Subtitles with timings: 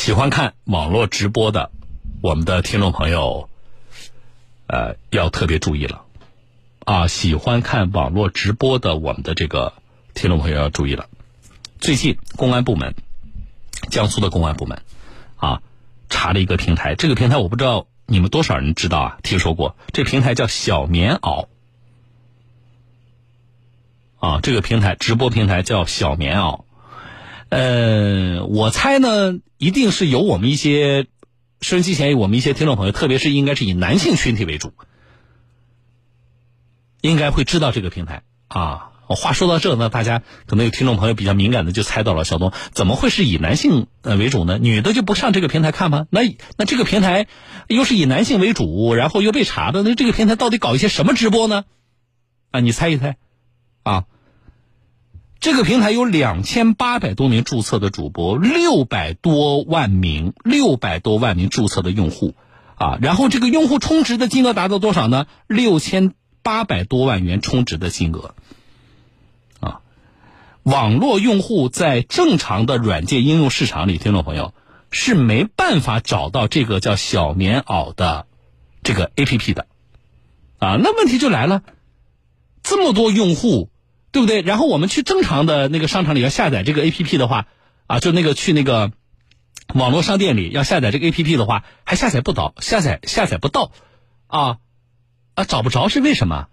[0.00, 1.70] 喜欢看网络直播的
[2.22, 3.50] 我们的听众朋友，
[4.66, 6.06] 呃，要特别注意了
[6.86, 7.06] 啊！
[7.06, 9.74] 喜欢看网络直播的我们的这个
[10.14, 11.10] 听众朋友要注意了。
[11.80, 12.94] 最近公安部门，
[13.90, 14.80] 江苏的公安部门
[15.36, 15.60] 啊，
[16.08, 19.18] 查了一个平台，这个平台我不知道你们多少人知道啊？
[19.22, 19.76] 听说过？
[19.92, 21.48] 这平台叫小棉袄。
[24.18, 26.62] 啊，这个平台直播平台叫小棉袄，
[27.50, 31.06] 呃，我猜呢，一定是由我们一些
[31.60, 34.72] 收音机前我们一些听众朋友，特别是应该是以男性群体为主，
[37.02, 38.86] 应该会知道这个平台啊。
[39.06, 44.56] 话说到这呢，大家可能有听众朋友比较敏感的就猜到了，小东怎么会是以男性呃为主呢？
[44.56, 46.06] 女的就不上这个平台看吗？
[46.08, 46.22] 那
[46.56, 47.26] 那这个平台
[47.68, 51.66] 又是以男性为主，然后又被查的，那这个平台到底搞一些什么直播呢？
[52.50, 53.18] 啊，你猜一猜。
[53.82, 54.04] 啊，
[55.40, 62.34] 这个平台有两千八百多名注册的主播，六百多万名六百多万名注册的用户，
[62.74, 65.26] 啊，然后这个用户充值的金额达到多少呢？
[65.46, 68.34] 六千八百多万元充值的金额，
[69.60, 69.80] 啊，
[70.62, 74.52] 网络用户在正常的软件应用市场里，听众朋友
[74.90, 78.26] 是没办法找到这个叫小棉袄的
[78.82, 79.66] 这个 A P P 的，
[80.58, 81.62] 啊，那问题就来了。
[82.62, 83.69] 这么多用户，
[84.12, 84.42] 对不对？
[84.42, 87.46] 然后我们去正常的那个商场里要下载这个 A P P 的话，
[87.86, 88.90] 啊，就那个去那个
[89.74, 93.72] 网络商店里要下载这个 A P P 的话，还下载不到，下载下载不到，
[94.26, 94.56] 啊
[95.34, 96.48] 啊，找不着是为什么？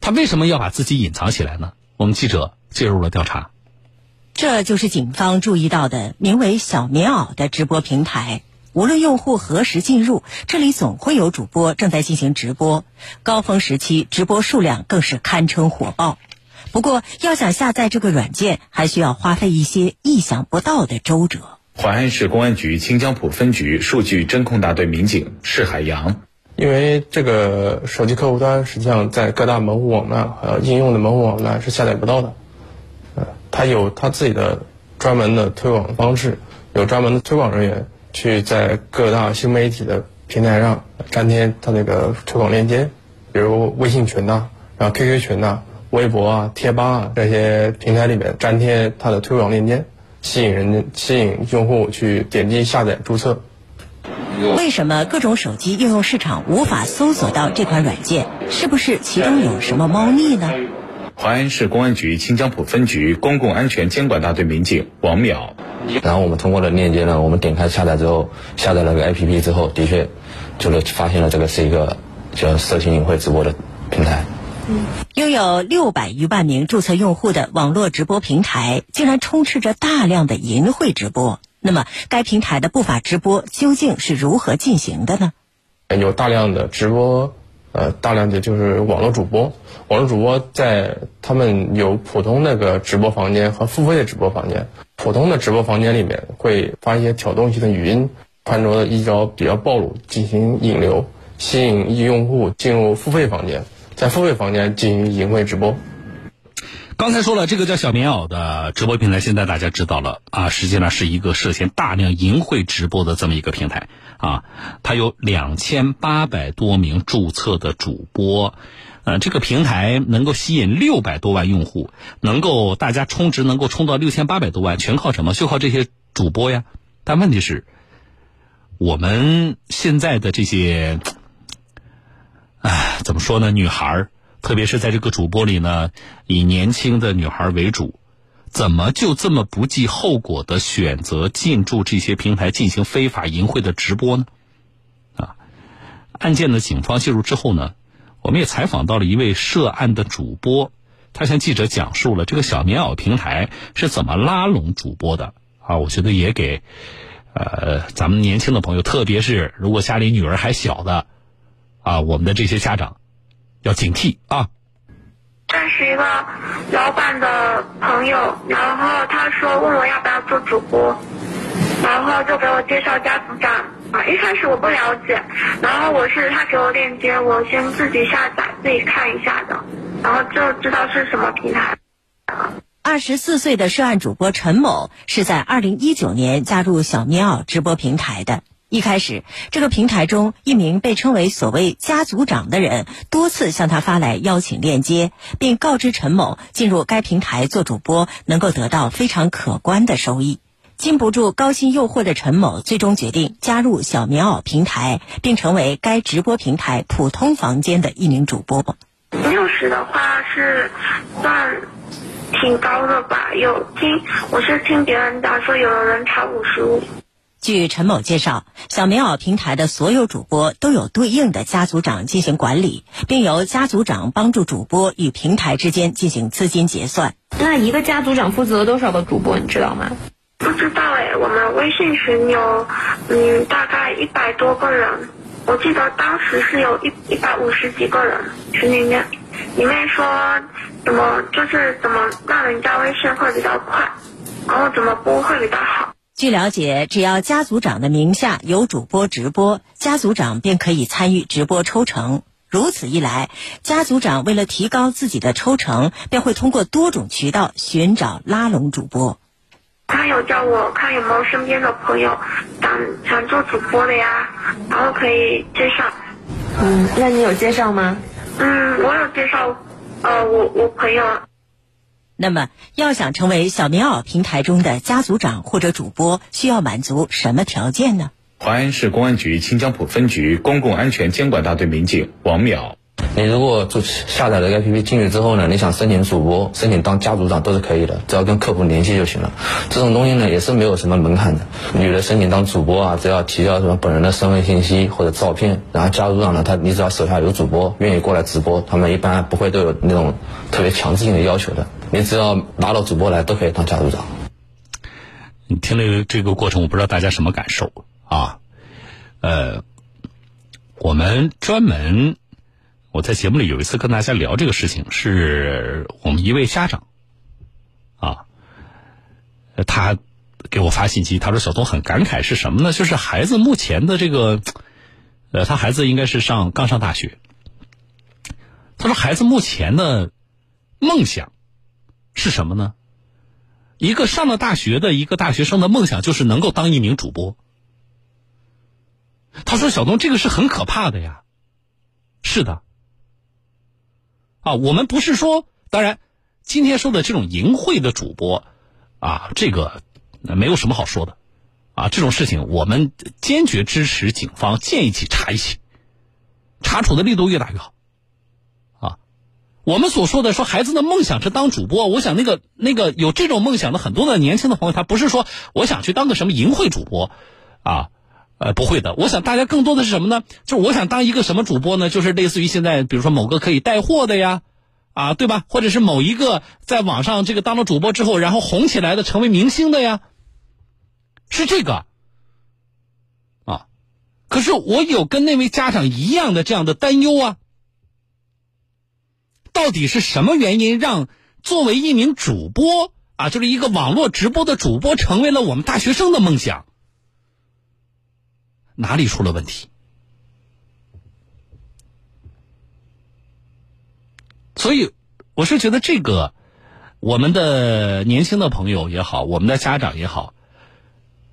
[0.00, 1.72] 他为什么要把自己隐藏起来呢？
[1.96, 3.50] 我们记者介入了调查，
[4.32, 8.42] 这就是警方注意到的名为“小棉袄”的直播平台。
[8.72, 12.84] 无论用户何时进入，这里总会有主播正在进行直播。
[13.22, 16.18] 高峰时期，直播数量更是堪称火爆。
[16.72, 21.38] 不过，要想下载这个软件，还需要花费一些意想不到的周折。
[21.76, 26.22] 淮安市公安局清江浦分局数据侦控大队民警释海洋，
[26.56, 32.34] 因为这个手机客户端实际上在各大门户网站和应用的门户网站是下载不到的。
[33.16, 34.62] 呃，它有它自己的
[34.98, 36.38] 专门的推广方式，
[36.74, 37.86] 有专门的推广人员。
[38.12, 42.90] 去在各大新媒体的平台上粘贴它那个推广链接，
[43.30, 44.48] 比如微信群呐，
[44.78, 49.84] 然后 QQ 群呐、微博啊、贴吧啊这些平台里面粘贴它的推广链接，
[50.22, 53.42] 吸引人、吸引用户去点击下载注册。
[54.56, 58.26] 为什么各种手机应用市场无法搜索到这款软件？
[58.48, 60.50] 是不是其中有什么猫腻呢？
[61.16, 65.50] 淮安市公安局清江浦分局公共安全监管大队民警王淼。
[66.02, 70.08] 然后我们通过了链接呢，我们点开下载之后，下载了个 APP 之后，的确
[70.58, 71.98] 就是发现了这个是一个
[72.32, 73.54] 叫色情淫秽直播的
[73.90, 74.24] 平台。
[75.14, 81.40] 拥有六百余万名注册用户的网络直播平台，竟然充斥着大量的淫秽直播。
[81.60, 85.32] 那么，该平台的不法直播究竟是如何进行的呢？
[85.88, 87.34] 有大量的直播，
[87.72, 89.52] 呃，大量的就是网络主播。
[89.88, 94.68] 网络主播在他们有普通那个直播房间和付费的直播房间。
[94.96, 98.10] 普通的直播房间里面会发一些挑动性的语音，
[98.44, 101.06] 穿着衣着比较暴露，进行引流，
[101.38, 103.64] 吸引用户进入付费房间，
[104.00, 105.76] 在付费房间进行淫秽直播。
[106.96, 114.44] 刚才说了，这个叫小棉袄的直播平台，现在大家知道了啊，实际上是一个涉嫌大量淫秽直播的这么一个平台啊，
[114.82, 118.54] 它有两千八百多名注册的主播。
[119.04, 121.90] 呃，这个平台能够吸引六百多万用户，
[122.22, 125.34] 能够大家充值能够充到六千八百多万，全靠什么？
[125.34, 126.64] 就靠这些主播呀。
[127.04, 127.66] 但问题是，
[128.78, 131.00] 我们现在的这些，
[132.60, 133.50] 哎，怎么说呢？
[133.50, 134.08] 女孩
[134.42, 135.90] 特别是在这个主播里呢，
[136.26, 137.98] 以年轻的女孩为主，
[138.48, 144.26] 怎么就这么不计后果的选择进驻这些平台进行非法淫秽的直播呢？
[145.16, 145.36] 啊，
[146.12, 147.72] 案件的警方介入之后呢？
[148.22, 150.72] 我们也采访到了一位涉案的主播，
[151.14, 155.32] 他向记者讲述了这个小棉袄平台是怎么拉拢主播的
[155.66, 155.78] 啊！
[155.78, 156.60] 我觉得也给
[157.32, 161.06] 呃咱们年轻的朋友，特别是如果家里女儿还小的
[161.82, 162.96] 啊，我们的这些家长
[163.62, 164.48] 要警惕啊。
[165.52, 166.04] 认识一个
[166.72, 170.96] 老板的朋友，然后他说问我要不要做主播，
[171.82, 173.64] 然后就给我介绍家族长。
[173.90, 175.20] 啊，一开始我不了解，
[175.60, 179.64] 然后我是他给我链接，我先自己下载自己看一下的，
[180.04, 181.76] 然后就知道是什么平台。
[182.82, 188.44] 二十四岁的涉案主播陈某是在二零一九年加入小棉袄直播平台的。
[188.70, 200.38] 一开始，这个平台中一名被称为所谓家族长的人多次向他发来邀请链接，并告知陈某进入该平台做主播能够得到非常可观的收益。
[200.76, 208.64] 禁不住高薪诱惑的陈某，最终决定加入小棉袄平台，并成为该直播平台普通房间的一名主播。
[209.10, 210.70] 六十的话是
[211.20, 211.60] 算
[212.40, 213.34] 挺高的吧？
[213.34, 214.00] 有听
[214.30, 216.80] 我是听别人讲说，有的人才五十五。
[217.40, 227.14] 据陈某介绍，小棉袄平台的所有主播都有对应的家族长进行管理，并由家族长帮助主播与平台之间进行资金结算。
[227.38, 229.90] 那一个家族长负责多少个主播，你知道吗？
[230.36, 232.66] 不知道哎，我们微信群有
[233.08, 235.08] 嗯大概一百多个人，
[235.46, 238.20] 我记得当时是有一一百五十几个人
[238.52, 239.06] 群里面，
[239.56, 240.04] 里面说
[240.84, 243.90] 怎么就是怎么让人加微信会比较快，
[244.46, 245.92] 然后怎么播会比较好。
[246.20, 252.20] 据了解，只要家族长的名下有主播直播，家族长便可以参与直播抽成。
[252.46, 253.30] 如此一来，
[253.62, 259.18] 家族长为了提高自己的抽成，便会通过多种渠道寻找拉拢主播。
[259.86, 262.18] 他有叫我看有没有身边的朋友
[262.60, 262.70] 想
[263.08, 264.28] 想做主播的呀，
[264.68, 265.90] 然后可以介绍。
[266.60, 267.96] 嗯，那你有介绍吗？
[268.38, 269.56] 嗯，我有介绍，
[270.02, 271.02] 呃，我我朋友。
[272.22, 278.10] 那么，要想成为小棉袄平台中的家族长或者主播，需要满足什么条件呢？
[278.38, 282.74] 淮安市公安局清江浦分局公共安全监管大队民警王淼。
[283.16, 289.32] 你如果就下载了 APP 进去之后呢，你想申请主播、申请当家族长都是可以的，只要跟客服联系就行了。
[289.70, 291.46] 这种东西呢也是没有什么门槛的。
[291.72, 300.12] 女的申请当主播啊，只要提交什么本人的身份信息或者照片，然后家族长呢，他你只要手下有主播愿意过来直播，他们一般不会都有那种
[300.50, 301.66] 特别强制性的要求的。
[301.92, 304.04] 你只要拿到主播来，都可以当家族长。
[305.48, 307.72] 你听了这个过程，我不知道大家什么感受
[308.04, 308.38] 啊？
[309.20, 309.64] 呃，
[310.78, 312.16] 我们专门
[312.92, 316.86] 我在节目里有一次跟大家聊这个事情，是我们一位家长
[317.96, 318.26] 啊，
[319.66, 319.98] 他
[320.48, 322.72] 给我发信息，他说小东很感慨是什么呢？
[322.72, 324.40] 就是孩子目前的这个，
[325.32, 327.18] 呃，他孩子应该是上刚上大学，
[328.78, 330.12] 他说孩子目前的
[330.78, 331.32] 梦想。
[332.14, 332.74] 是什么呢？
[333.78, 337.36] 一个上了大学的一个大学生的梦想就是能够当一名主播。
[339.46, 341.22] 他说：“小东，这个是很可怕的呀。”
[342.22, 342.62] 是的。
[344.40, 345.98] 啊，我们不是说，当然，
[346.42, 348.44] 今天说的这种淫秽的主播，
[348.98, 349.82] 啊，这个
[350.20, 351.16] 没有什么好说的，
[351.74, 355.58] 啊，这种事情我们坚决支持警方建议起查一起，
[356.60, 357.72] 查处的力度越大越好。
[359.70, 367.12] 我们所说的说孩子的梦想是当主播，我想那个那个有这种梦想的很多的年轻的朋友，他不是说我想去当个什么淫秽主播，
[367.62, 367.90] 啊，
[368.38, 368.94] 呃，不会的。
[368.94, 370.24] 我想大家更多的是什么呢？
[370.44, 371.88] 就是我想当一个什么主播呢？
[371.88, 374.42] 就是类似于现在，比如说某个可以带货的呀，
[374.92, 375.44] 啊，对吧？
[375.46, 380.00] 或者是某一个在网上这个当了主播之后，然后红起来的，成为明星的呀，
[381.28, 381.84] 是这个，
[383.44, 383.66] 啊。
[384.28, 387.36] 可是我有跟那位家长一样的这样的担忧啊。
[389.60, 391.06] 到底是什么原因让
[391.42, 396.64] 作为一名主播啊，就是一个网络直播的主播，成为了我们大学生的梦想？
[398.74, 399.68] 哪里出了问题？
[404.56, 404.92] 所以，
[405.34, 406.32] 我是觉得这个，
[406.98, 410.32] 我们的年轻的朋友也好，我们的家长也好，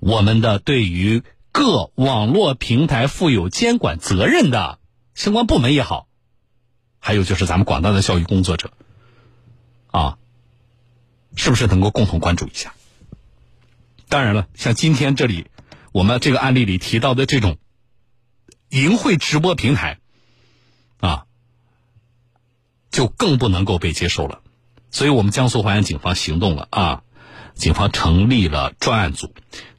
[0.00, 4.78] 我们的对于各网络平台负有监管责任的
[5.14, 6.07] 相关部门也好。
[7.00, 8.72] 还有就是咱们广大的教育工作者，
[9.86, 10.18] 啊，
[11.36, 12.74] 是不是能够共同关注一下？
[14.08, 15.46] 当然了，像今天这里
[15.92, 17.56] 我们这个案例里提到的这种
[18.68, 20.00] 淫秽直播平台，
[21.00, 21.24] 啊，
[22.90, 24.40] 就更不能够被接受了。
[24.90, 27.02] 所以我们江苏淮安警方行动了啊，
[27.54, 29.32] 警方成立了专案组，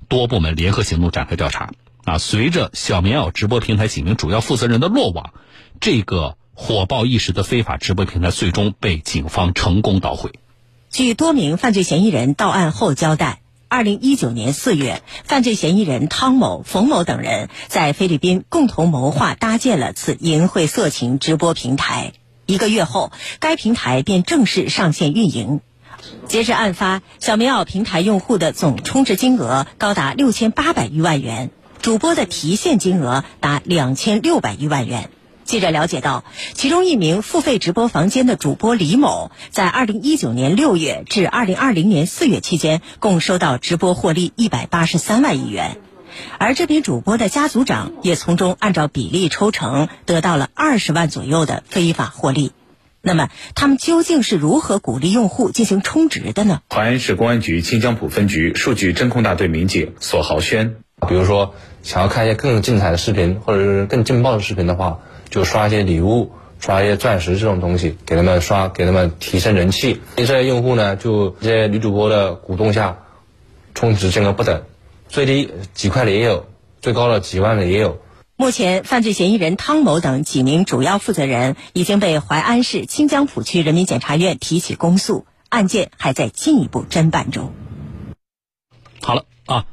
[0.07, 1.71] 多部门联合行动展开调查
[2.05, 2.17] 啊。
[2.17, 5.33] 随着小棉袄直播平台几名主要负责人的落网，
[5.81, 6.37] 这个。
[6.61, 10.33] 火爆一时的非法直播平台最终被警方成功捣毁。
[10.91, 13.39] 据多名犯罪嫌疑人到案后交代，
[13.69, 22.11] 二零一九年四月，犯罪嫌疑人汤某、冯某等人在菲律宾共同谋划搭建了此淫秽色情直播平台。
[22.45, 25.61] 一个月后，该平台便正式上线运营。
[26.27, 31.51] 截至案发，小棉袄平台用户的总充值金额高达六千八百余万元，
[31.81, 35.09] 主播的提现金额达两千六百余万元。
[35.49, 45.77] 记者了解到，其中一名付费直播房间的主播李某，在二零一九年六月至二零二零年四月期间，共收到直播获利一百八十三万亿元，
[46.37, 52.51] 而这名主播的家族长也从中按照比例抽成，得到了二十万左右的非法获利。
[53.01, 56.61] 那么，他们究竟是如何鼓励用户进行充值的呢？
[56.69, 60.75] 淮安市公安局清江浦分局数据侦控大队民警索豪轩，
[61.07, 70.01] 比如说想要看一些更精彩的视频，或者是更劲爆的视频的话，就刷一些礼物，刷一些钻石这种东西，给他们刷，给他们提升人气。
[70.15, 72.99] 这些用户呢，就这些女主播的鼓动下，
[73.73, 74.63] 充值金额不等，
[75.07, 76.45] 最低几块的也有，
[76.81, 78.01] 最高的几万的也有。
[78.35, 87.51] 目前，犯罪嫌疑人汤某等几名主要负责人已经被淮安市清江浦区人民检察院提起公诉，案件还在进一步侦办中。
[89.01, 89.65] 好了啊，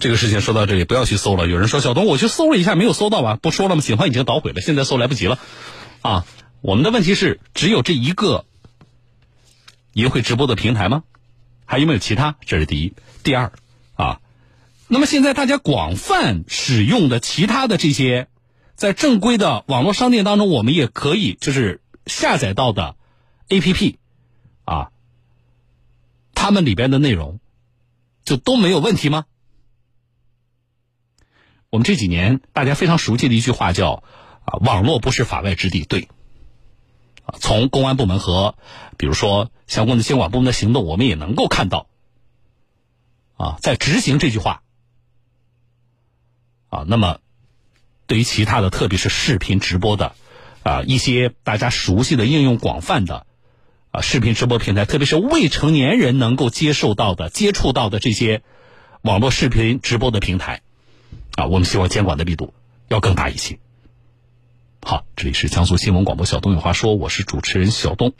[0.00, 1.46] 这个事情说到这里，不要去搜了。
[1.46, 3.38] 有人说小东，我去搜了一下，没有搜到吧？
[3.40, 3.82] 不说了吗？
[3.82, 5.38] 警方已经捣毁了，现在搜来不及了。
[6.00, 6.24] 啊，
[6.62, 8.46] 我们的问题是，只有这一个
[9.92, 11.04] 淫秽直播的平台吗？
[11.66, 12.36] 还有没有其他？
[12.46, 12.94] 这是第一。
[13.22, 13.52] 第二，
[13.94, 14.20] 啊。
[14.88, 18.28] 那么现在大家广泛使用的其他的这些，
[18.76, 22.96] 在正规的网络商店当中，我们也可以就是下载到的
[23.50, 23.98] A P P，
[24.64, 24.92] 啊，
[26.34, 27.38] 他们里边的内容
[28.24, 29.26] 就都没有问题吗？
[31.70, 34.02] 我们这几年大家非常熟悉的一句话叫
[34.44, 36.08] 啊，网络不是法外之地，对。
[37.24, 38.56] 啊，从公安部门和
[38.96, 41.86] 比如说相关的监管部门的行动，我们也能够看到，
[43.36, 44.62] 啊，在执行这句话。
[46.70, 47.18] 啊，那么
[48.06, 50.14] 对于其他的，特别是视频直播的，
[50.64, 53.26] 啊，一些大家熟悉的应用广泛的，
[53.92, 58.42] 啊，视频直播平台，特别是未成年人能够接受到的、接触到的这些
[59.02, 60.62] 网络视频直播的平台，
[61.36, 62.54] 啊，我们希望监管的力度
[62.88, 63.58] 要更大一些。
[64.82, 68.14] 好，这里是江苏新闻广播小东有话说，我是主持人小东。